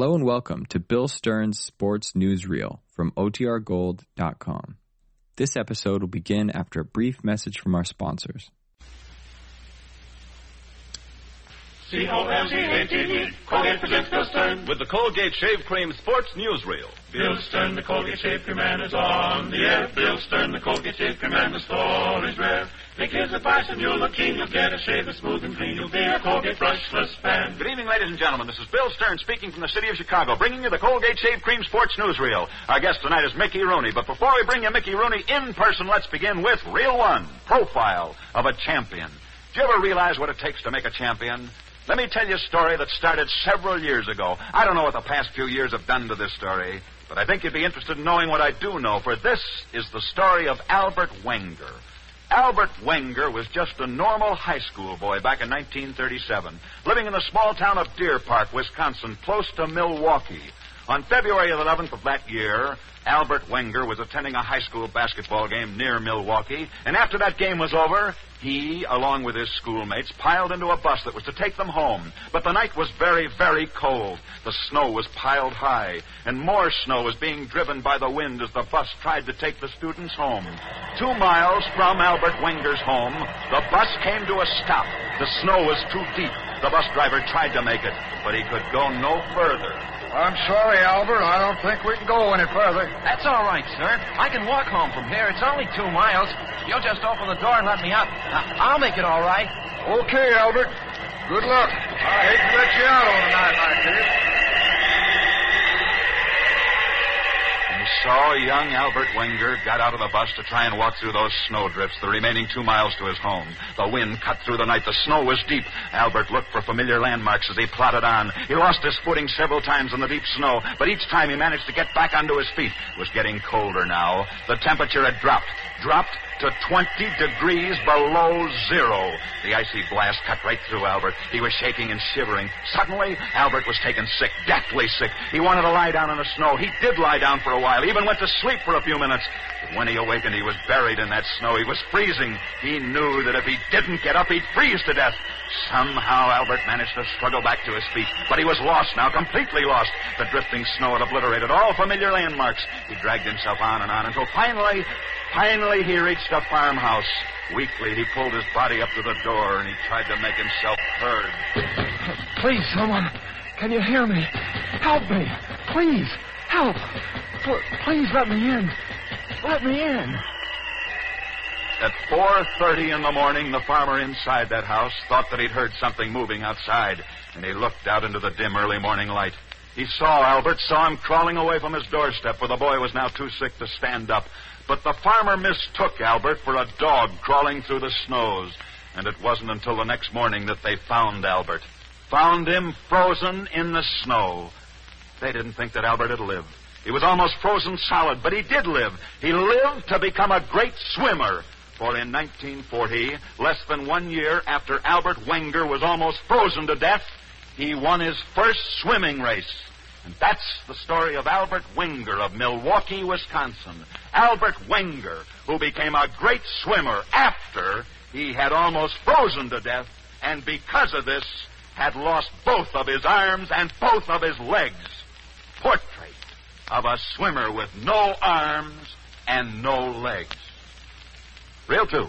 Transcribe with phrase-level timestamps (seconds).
[0.00, 4.78] Hello and welcome to Bill Stern's Sports Newsreel from OTRGold.com.
[5.36, 8.50] This episode will begin after a brief message from our sponsors.
[11.90, 14.64] C-O-L-G-A-T-E, Colgate presents Bill Stern.
[14.70, 16.86] With the Colgate Shave Cream Sports Newsreel.
[17.10, 19.90] Bill Stern, the Colgate Shave Cream Man is on the air.
[19.92, 22.70] Bill Stern, the Colgate Shave Cream Man, the story's rare.
[22.96, 24.36] Take his advice and you'll look keen.
[24.36, 25.74] You'll get a shave that's smooth and clean.
[25.74, 27.58] You'll be a Colgate brushless fan.
[27.58, 28.46] Good evening, ladies and gentlemen.
[28.46, 31.42] This is Bill Stern speaking from the city of Chicago, bringing you the Colgate Shave
[31.42, 32.46] Cream Sports Newsreel.
[32.68, 33.90] Our guest tonight is Mickey Rooney.
[33.90, 38.14] But before we bring you Mickey Rooney in person, let's begin with Reel One, Profile
[38.36, 39.10] of a Champion.
[39.54, 41.50] Do you ever realize what it takes to make a champion?
[41.88, 44.36] Let me tell you a story that started several years ago.
[44.52, 47.26] I don't know what the past few years have done to this story, but I
[47.26, 49.40] think you'd be interested in knowing what I do know, for this
[49.72, 51.72] is the story of Albert Wenger.
[52.30, 57.24] Albert Wenger was just a normal high school boy back in 1937, living in the
[57.30, 60.52] small town of Deer Park, Wisconsin, close to Milwaukee.
[60.90, 62.74] On February 11th of that year,
[63.06, 67.60] Albert Wenger was attending a high school basketball game near Milwaukee, and after that game
[67.60, 71.56] was over, he, along with his schoolmates, piled into a bus that was to take
[71.56, 72.12] them home.
[72.32, 74.18] But the night was very, very cold.
[74.44, 78.52] The snow was piled high, and more snow was being driven by the wind as
[78.52, 80.46] the bus tried to take the students home.
[80.98, 84.86] Two miles from Albert Wenger's home, the bus came to a stop.
[85.20, 86.49] The snow was too deep.
[86.62, 89.72] The bus driver tried to make it, but he could go no further.
[90.12, 91.22] I'm sorry, Albert.
[91.22, 92.84] I don't think we can go any further.
[93.06, 93.88] That's all right, sir.
[94.18, 95.30] I can walk home from here.
[95.32, 96.28] It's only two miles.
[96.68, 98.08] You'll just open the door and let me out.
[98.10, 99.48] I- I'll make it all right.
[100.04, 100.68] Okay, Albert.
[101.30, 101.70] Good luck.
[101.70, 104.29] I hate to let you out on a night like this.
[108.02, 111.32] So young Albert Wenger got out of the bus to try and walk through those
[111.48, 113.48] snowdrifts, the remaining two miles to his home.
[113.76, 114.82] The wind cut through the night.
[114.84, 115.64] The snow was deep.
[115.92, 118.30] Albert looked for familiar landmarks as he plodded on.
[118.48, 121.66] He lost his footing several times in the deep snow, but each time he managed
[121.66, 122.72] to get back onto his feet.
[122.96, 124.26] It was getting colder now.
[124.48, 125.50] The temperature had dropped,
[125.82, 126.88] dropped to 20
[127.20, 129.12] degrees below zero.
[129.44, 131.14] The icy blast cut right through Albert.
[131.32, 132.48] He was shaking and shivering.
[132.72, 135.10] Suddenly, Albert was taken sick, deathly sick.
[135.32, 136.56] He wanted to lie down in the snow.
[136.56, 139.24] He did lie down for a while, even went to sleep for a few minutes.
[139.62, 141.56] But when he awakened, he was buried in that snow.
[141.56, 142.36] He was freezing.
[142.62, 145.14] He knew that if he didn't get up, he'd freeze to death.
[145.68, 148.08] Somehow, Albert managed to struggle back to his feet.
[148.28, 149.90] But he was lost now, completely lost.
[150.18, 152.64] The drifting snow had obliterated all familiar landmarks.
[152.88, 154.84] He dragged himself on and on until finally,
[155.34, 157.08] finally he reached a farmhouse.
[157.54, 160.78] Weakly, he pulled his body up to the door and he tried to make himself
[161.00, 161.32] heard.
[162.40, 163.10] Please, someone.
[163.58, 164.24] Can you hear me?
[164.80, 165.26] Help me.
[165.72, 166.08] Please.
[166.48, 166.76] Help.
[167.44, 168.70] Pl- please let me in.
[169.44, 170.14] Let me in.
[171.80, 176.12] At 4.30 in the morning, the farmer inside that house thought that he'd heard something
[176.12, 176.98] moving outside,
[177.34, 179.32] and he looked out into the dim early morning light.
[179.74, 183.08] He saw Albert, saw him crawling away from his doorstep where the boy was now
[183.08, 184.24] too sick to stand up.
[184.70, 188.52] But the farmer mistook Albert for a dog crawling through the snows,
[188.94, 191.62] and it wasn't until the next morning that they found Albert.
[192.08, 194.50] Found him frozen in the snow.
[195.20, 196.46] They didn't think that Albert had lived.
[196.84, 198.92] He was almost frozen solid, but he did live.
[199.20, 201.42] He lived to become a great swimmer.
[201.76, 207.02] For in 1940, less than one year after Albert Wenger was almost frozen to death,
[207.56, 209.52] he won his first swimming race.
[210.04, 213.84] And that's the story of Albert Wenger of Milwaukee, Wisconsin.
[214.12, 219.86] Albert Wenger, who became a great swimmer after he had almost frozen to death,
[220.22, 221.24] and because of this,
[221.74, 224.74] had lost both of his arms and both of his legs.
[225.60, 226.14] Portrait
[226.70, 228.94] of a swimmer with no arms
[229.26, 230.36] and no legs.
[231.68, 232.08] Reel two.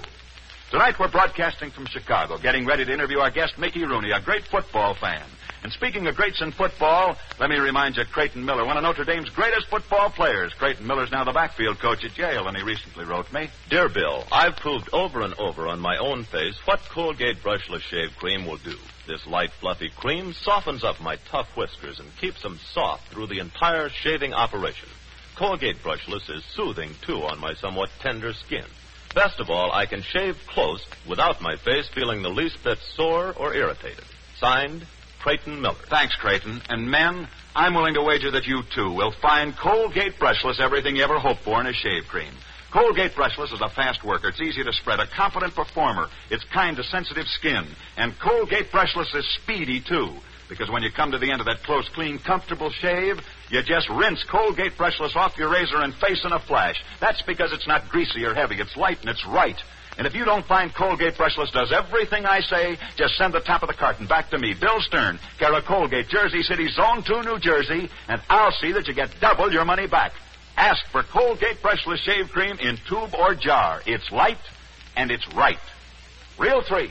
[0.71, 4.45] Tonight we're broadcasting from Chicago, getting ready to interview our guest, Mickey Rooney, a great
[4.45, 5.25] football fan.
[5.63, 9.05] And speaking of greats in football, let me remind you, Creighton Miller, one of Notre
[9.05, 10.53] Dame's greatest football players.
[10.53, 13.47] Creighton Miller's now the backfield coach at Yale, and he recently wrote me.
[13.69, 18.09] Dear Bill, I've proved over and over on my own face what Colgate Brushless Shave
[18.17, 18.75] Cream will do.
[19.07, 23.39] This light, fluffy cream softens up my tough whiskers and keeps them soft through the
[23.39, 24.89] entire shaving operation.
[25.35, 28.65] Colgate Brushless is soothing, too, on my somewhat tender skin.
[29.13, 33.33] Best of all, I can shave close without my face feeling the least bit sore
[33.37, 34.05] or irritated.
[34.37, 34.87] Signed,
[35.21, 35.75] Creighton Miller.
[35.89, 36.61] Thanks, Creighton.
[36.69, 41.03] And men, I'm willing to wager that you too will find Colgate Brushless everything you
[41.03, 42.33] ever hoped for in a shave cream.
[42.71, 44.29] Colgate Brushless is a fast worker.
[44.29, 46.07] It's easy to spread, a competent performer.
[46.29, 47.67] It's kind to sensitive skin.
[47.97, 50.09] And Colgate Brushless is speedy too.
[50.49, 53.89] Because when you come to the end of that close, clean, comfortable shave, you just
[53.89, 56.83] rinse Colgate Brushless off your razor and face in a flash.
[56.99, 58.55] That's because it's not greasy or heavy.
[58.55, 59.57] It's light and it's right.
[60.01, 63.61] And if you don't find Colgate Brushless does everything I say, just send the top
[63.61, 67.21] of the carton back to me, Bill Stern, care of Colgate, Jersey City, Zone 2,
[67.21, 70.13] New Jersey, and I'll see that you get double your money back.
[70.57, 73.83] Ask for Colgate Brushless Shave Cream in tube or jar.
[73.85, 74.39] It's light
[74.97, 75.59] and it's right.
[76.39, 76.89] Reel 3.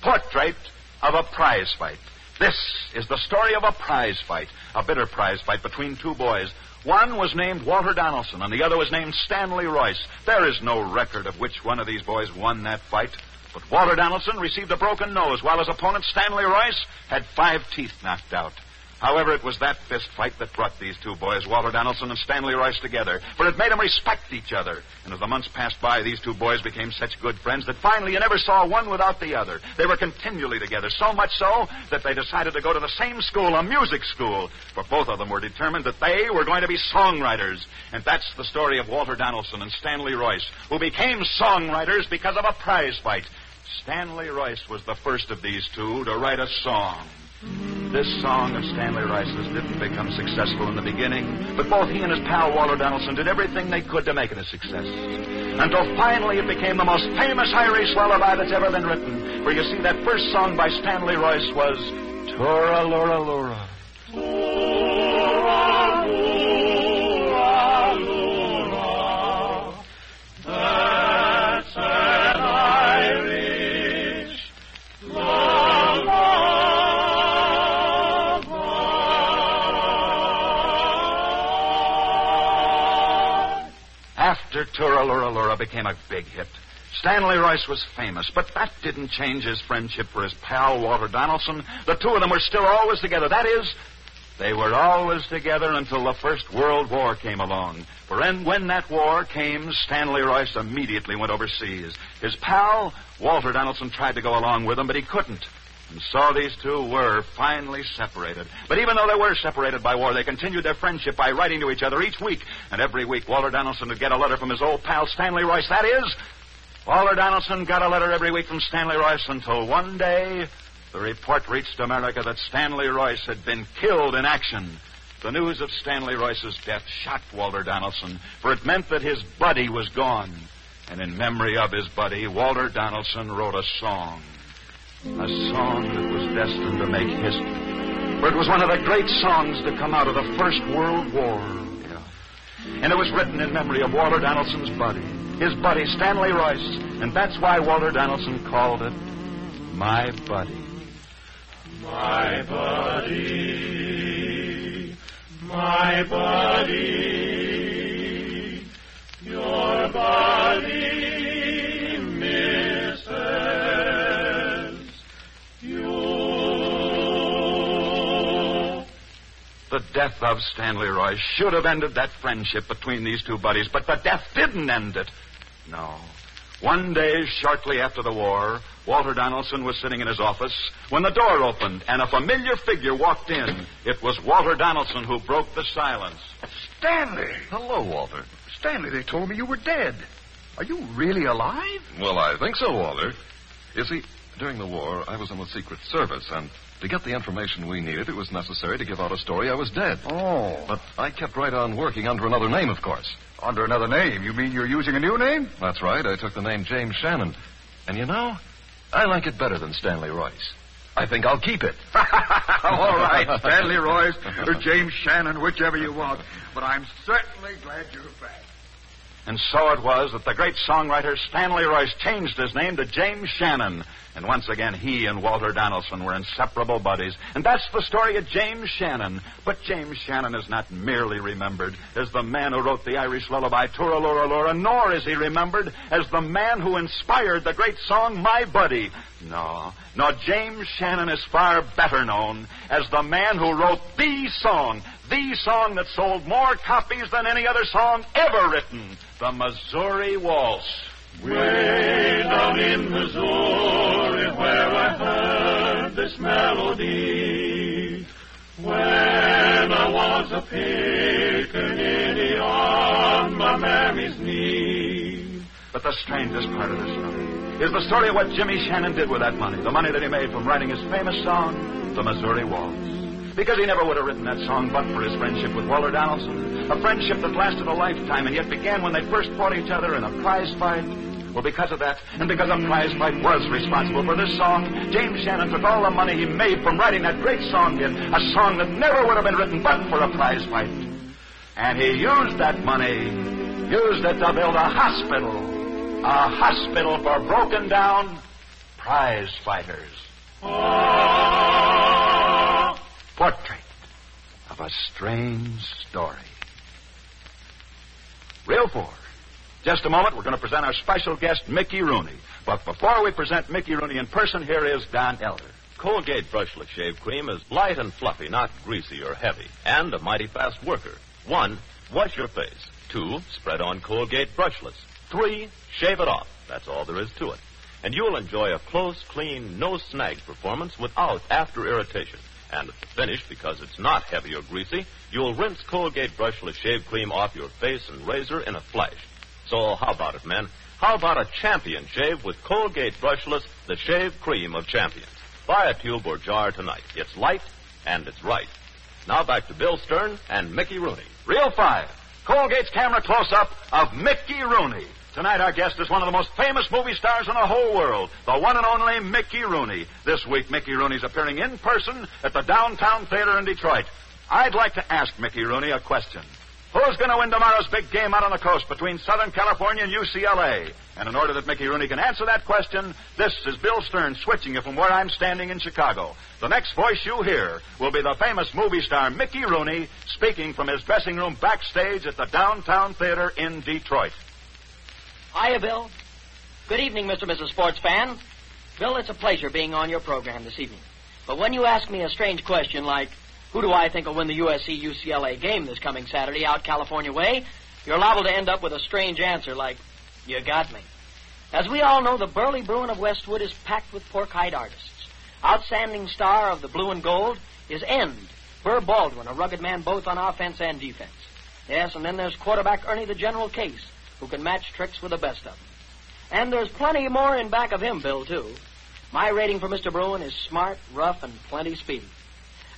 [0.00, 0.54] Portrait
[1.02, 1.98] of a prize fight.
[2.38, 2.54] This
[2.94, 4.46] is the story of a prize fight,
[4.76, 6.52] a bitter prize fight between two boys.
[6.84, 10.06] One was named Walter Donaldson, and the other was named Stanley Royce.
[10.26, 13.10] There is no record of which one of these boys won that fight.
[13.52, 17.92] But Walter Donaldson received a broken nose, while his opponent, Stanley Royce, had five teeth
[18.02, 18.52] knocked out.
[19.00, 22.54] However, it was that fist fight that brought these two boys, Walter Donaldson and Stanley
[22.54, 23.20] Royce, together.
[23.36, 24.82] For it made them respect each other.
[25.04, 28.12] And as the months passed by, these two boys became such good friends that finally
[28.12, 29.60] you never saw one without the other.
[29.76, 33.20] They were continually together, so much so that they decided to go to the same
[33.20, 34.50] school, a music school.
[34.74, 37.64] For both of them were determined that they were going to be songwriters.
[37.92, 42.44] And that's the story of Walter Donaldson and Stanley Royce, who became songwriters because of
[42.44, 43.24] a prize fight.
[43.82, 47.06] Stanley Royce was the first of these two to write a song.
[47.92, 52.12] This song of Stanley Royce's didn't become successful in the beginning, but both he and
[52.12, 54.84] his pal Walter Donaldson did everything they could to make it a success.
[54.84, 59.42] Until finally it became the most famous Irish lullaby that's ever been written.
[59.42, 61.78] For you see, that first song by Stanley Royce was
[62.36, 63.77] Tura Lura Lura.
[84.28, 86.48] After Tura Lura Lura became a big hit,
[86.98, 91.64] Stanley Royce was famous, but that didn't change his friendship for his pal Walter Donaldson.
[91.86, 93.30] The two of them were still always together.
[93.30, 93.74] That is,
[94.38, 97.86] they were always together until the First World War came along.
[98.06, 101.94] For when that war came, Stanley Royce immediately went overseas.
[102.20, 105.46] His pal, Walter Donaldson, tried to go along with him, but he couldn't.
[105.90, 108.46] And so these two were finally separated.
[108.68, 111.70] But even though they were separated by war, they continued their friendship by writing to
[111.70, 112.44] each other each week.
[112.70, 115.68] And every week, Walter Donaldson would get a letter from his old pal, Stanley Royce.
[115.68, 116.14] That is,
[116.86, 120.46] Walter Donaldson got a letter every week from Stanley Royce until one day
[120.92, 124.70] the report reached America that Stanley Royce had been killed in action.
[125.22, 129.68] The news of Stanley Royce's death shocked Walter Donaldson, for it meant that his buddy
[129.68, 130.32] was gone.
[130.90, 134.22] And in memory of his buddy, Walter Donaldson wrote a song.
[135.04, 138.18] A song that was destined to make history.
[138.18, 141.14] For it was one of the great songs to come out of the First World
[141.14, 141.38] War.
[141.86, 142.02] Yeah.
[142.82, 145.04] And it was written in memory of Walter Donaldson's buddy,
[145.38, 146.82] his buddy Stanley Royce.
[147.00, 148.92] And that's why Walter Donaldson called it
[149.74, 150.58] My Buddy.
[151.80, 153.36] My buddy,
[155.42, 156.74] my buddy,
[159.22, 160.97] your buddy
[169.78, 173.86] The death of Stanley Royce should have ended that friendship between these two buddies, but
[173.86, 175.08] the death didn't end it.
[175.70, 175.94] No.
[176.60, 178.58] One day, shortly after the war,
[178.88, 180.52] Walter Donaldson was sitting in his office
[180.88, 183.66] when the door opened and a familiar figure walked in.
[183.84, 186.18] It was Walter Donaldson who broke the silence.
[186.80, 187.34] Stanley!
[187.48, 188.24] Hello, Walter.
[188.58, 189.94] Stanley, they told me you were dead.
[190.56, 191.82] Are you really alive?
[192.00, 193.12] Well, I think so, Walter.
[193.76, 194.02] You see,
[194.38, 196.50] during the war, I was in the Secret Service, and
[196.80, 199.54] to get the information we needed, it was necessary to give out a story I
[199.54, 199.98] was dead.
[200.06, 200.64] Oh.
[200.66, 203.14] But I kept right on working under another name, of course.
[203.42, 204.22] Under another name?
[204.22, 205.48] You mean you're using a new name?
[205.60, 206.04] That's right.
[206.04, 207.34] I took the name James Shannon.
[207.86, 208.36] And you know,
[208.92, 210.52] I like it better than Stanley Royce.
[210.96, 211.76] I think I'll keep it.
[211.94, 214.16] All right, Stanley Royce
[214.46, 216.20] or James Shannon, whichever you want.
[216.54, 218.42] But I'm certainly glad you're back.
[219.28, 223.28] And so it was that the great songwriter Stanley Royce changed his name to James
[223.28, 223.84] Shannon.
[224.16, 227.14] And once again, he and Walter Donaldson were inseparable buddies.
[227.34, 229.20] And that's the story of James Shannon.
[229.44, 233.66] But James Shannon is not merely remembered as the man who wrote the Irish lullaby
[233.66, 238.22] Tura Lura Lura, nor is he remembered as the man who inspired the great song
[238.22, 238.90] My Buddy.
[239.20, 244.80] No, no, James Shannon is far better known as the man who wrote the song,
[245.10, 250.64] the song that sold more copies than any other song ever written, the Missouri Waltz.
[251.22, 258.06] Way down in Missouri where I heard this melody
[258.62, 266.88] When I was a pickaninny on my mammy's knee But the strangest part of this
[266.88, 270.00] story is the story of what Jimmy Shannon did with that money, the money that
[270.00, 273.07] he made from writing his famous song, The Missouri Waltz.
[273.38, 276.72] Because he never would have written that song but for his friendship with Walter Donaldson.
[276.72, 279.94] A friendship that lasted a lifetime and yet began when they first fought each other
[279.94, 280.82] in a prize fight.
[281.32, 285.22] Well, because of that, and because a prize fight was responsible for this song, James
[285.22, 288.58] Shannon took all the money he made from writing that great song hit, a song
[288.58, 290.68] that never would have been written but for a prize fight.
[291.54, 293.06] And he used that money,
[293.70, 298.18] used it to build a hospital, a hospital for broken down
[298.78, 299.94] prize fighters.
[300.42, 301.47] Oh.
[303.18, 303.58] Portrait
[304.48, 306.14] of a strange story.
[308.46, 308.88] Reel four.
[309.64, 312.12] Just a moment, we're going to present our special guest, Mickey Rooney.
[312.46, 315.50] But before we present Mickey Rooney in person, here is Don Elder.
[315.78, 320.28] Colgate brushless shave cream is light and fluffy, not greasy or heavy, and a mighty
[320.28, 320.94] fast worker.
[321.26, 321.58] One,
[321.92, 322.68] wash your face.
[322.88, 324.76] Two, spread on Colgate brushless.
[325.10, 326.28] Three, shave it off.
[326.46, 327.40] That's all there is to it.
[327.82, 332.20] And you'll enjoy a close, clean, no snag performance without after irritation.
[332.50, 336.86] And at the finish, because it's not heavy or greasy, you'll rinse Colgate brushless shave
[336.86, 338.96] cream off your face and razor in a flash.
[339.48, 340.48] So how about it, men?
[340.78, 345.08] How about a champion shave with Colgate brushless, the shave cream of champions?
[345.46, 346.84] Buy a tube or jar tonight.
[346.94, 347.42] It's light
[347.86, 348.48] and it's right.
[349.06, 351.02] Now back to Bill Stern and Mickey Rooney.
[351.26, 351.88] Reel five.
[352.26, 354.86] Colgate's camera close up of Mickey Rooney.
[355.18, 358.08] Tonight, our guest is one of the most famous movie stars in the whole world,
[358.24, 359.84] the one and only Mickey Rooney.
[360.06, 363.86] This week, Mickey Rooney's appearing in person at the Downtown Theater in Detroit.
[364.30, 366.22] I'd like to ask Mickey Rooney a question.
[366.72, 369.92] Who's going to win tomorrow's big game out on the coast between Southern California and
[369.92, 370.72] UCLA?
[370.96, 374.54] And in order that Mickey Rooney can answer that question, this is Bill Stern switching
[374.54, 376.14] you from where I'm standing in Chicago.
[376.40, 380.68] The next voice you hear will be the famous movie star Mickey Rooney speaking from
[380.68, 384.12] his dressing room backstage at the Downtown Theater in Detroit.
[385.34, 385.90] Hiya, Bill.
[386.68, 387.22] Good evening, Mr.
[387.22, 387.50] and Mrs.
[387.50, 388.18] Sports fan.
[388.78, 390.80] Bill, it's a pleasure being on your program this evening.
[391.26, 393.10] But when you ask me a strange question like,
[393.52, 397.12] who do I think will win the USC UCLA game this coming Saturday out California
[397.12, 397.44] way,
[397.84, 399.76] you're liable to end up with a strange answer like,
[400.26, 400.80] you got me.
[401.52, 405.08] As we all know, the Burley Bruin of Westwood is packed with pork-eyed artists.
[405.44, 408.16] Outstanding star of the blue and gold is End,
[408.64, 411.10] Burr Baldwin, a rugged man both on offense and defense.
[411.68, 413.84] Yes, and then there's quarterback Ernie the General Case,
[414.20, 415.58] who can match tricks with the best of them.
[416.30, 418.46] And there's plenty more in back of him, Bill, too.
[419.12, 419.90] My rating for Mr.
[419.90, 422.04] Bruin is smart, rough, and plenty speedy.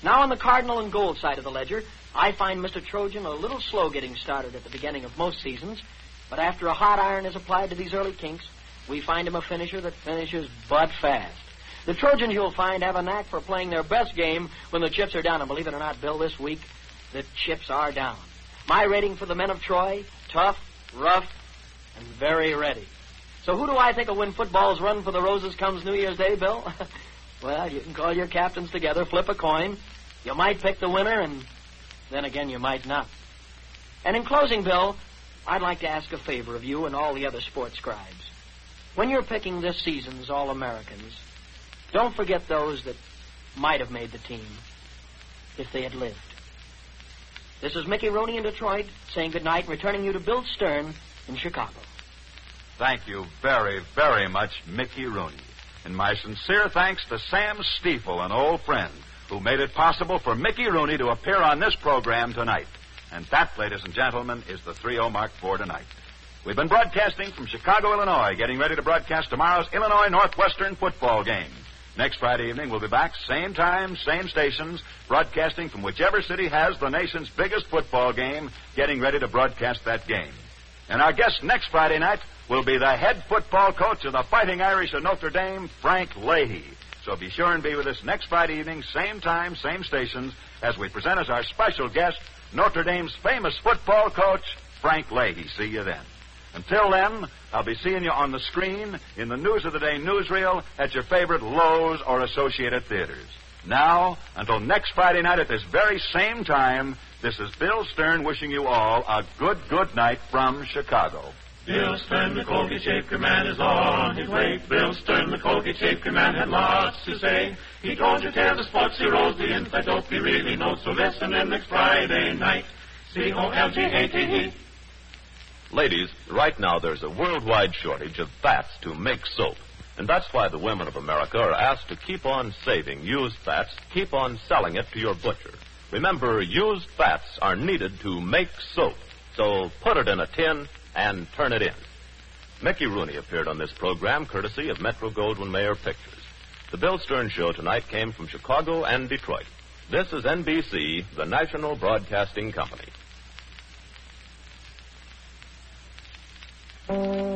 [0.03, 1.83] Now, on the Cardinal and Gold side of the ledger,
[2.15, 2.85] I find Mr.
[2.85, 5.81] Trojan a little slow getting started at the beginning of most seasons,
[6.29, 8.45] but after a hot iron is applied to these early kinks,
[8.89, 11.37] we find him a finisher that finishes butt fast.
[11.87, 15.15] The Trojans, you'll find, have a knack for playing their best game when the chips
[15.15, 15.41] are down.
[15.41, 16.61] And believe it or not, Bill, this week,
[17.13, 18.17] the chips are down.
[18.69, 20.59] My rating for the men of Troy, tough,
[20.95, 21.27] rough,
[21.97, 22.87] and very ready.
[23.45, 26.19] So who do I think will win football's run for the roses comes New Year's
[26.19, 26.71] Day, Bill?
[27.43, 29.77] well, you can call your captains together, flip a coin.
[30.25, 31.45] You might pick the winner, and
[32.11, 33.09] then again, you might not.
[34.05, 34.97] And in closing, Bill,
[35.47, 38.31] I'd like to ask a favor of you and all the other sports scribes.
[38.95, 41.19] When you're picking this season's All Americans,
[41.93, 42.97] don't forget those that
[43.57, 44.47] might have made the team
[45.59, 46.19] if they had lived.
[47.61, 50.95] This is Mickey Rooney in Detroit saying good goodnight, returning you to Bill Stern
[51.29, 51.75] in Chicago.
[52.79, 55.37] Thank you very, very much, Mickey Rooney.
[55.85, 58.93] And my sincere thanks to Sam Stiefel, an old friend,
[59.29, 62.67] who made it possible for Mickey Rooney to appear on this program tonight.
[63.13, 65.85] And that, ladies and gentlemen, is the 3 mark for tonight.
[66.47, 71.51] We've been broadcasting from Chicago, Illinois, getting ready to broadcast tomorrow's Illinois Northwestern football game.
[71.97, 76.79] Next Friday evening, we'll be back, same time, same stations, broadcasting from whichever city has
[76.79, 80.33] the nation's biggest football game, getting ready to broadcast that game.
[80.89, 84.61] And our guest next Friday night will be the head football coach of the Fighting
[84.61, 86.65] Irish of Notre Dame, Frank Leahy.
[87.05, 90.33] So be sure and be with us next Friday evening, same time, same stations,
[90.63, 92.19] as we present as our special guest
[92.53, 94.45] Notre Dame's famous football coach,
[94.81, 95.49] Frank Leahy.
[95.57, 96.05] See you then.
[96.55, 99.99] Until then, I'll be seeing you on the screen, in the News of the Day
[99.99, 103.27] newsreel, at your favorite Loew's or Associated Theaters.
[103.67, 108.51] Now, until next Friday night at this very same time, this is Bill Stern wishing
[108.51, 111.33] you all a good, good night from Chicago.
[111.67, 114.59] Bill Stern, the Colgate Shave Cream Man, is on his way.
[114.69, 117.55] Bill Stern, the Colgate Shave Cream Man, had lots to say.
[117.83, 120.83] He told you tell the sports heroes the inside dope he really knows.
[120.83, 122.65] So listen in next Friday night.
[123.13, 124.53] C-O-L-G-A-T-E.
[125.73, 129.57] Ladies, right now there's a worldwide shortage of fats to make soap.
[129.97, 133.71] And that's why the women of America are asked to keep on saving used fats,
[133.95, 135.53] keep on selling it to your butcher.
[135.93, 138.97] Remember, used fats are needed to make soap.
[139.37, 141.75] So put it in a tin and turn it in.
[142.63, 146.25] Mickey Rooney appeared on this program courtesy of Metro Goldwyn Mayer Pictures.
[146.73, 149.47] The Bill Stern Show tonight came from Chicago and Detroit.
[149.89, 152.89] This is NBC, the National Broadcasting Company.
[156.91, 157.30] Thank you.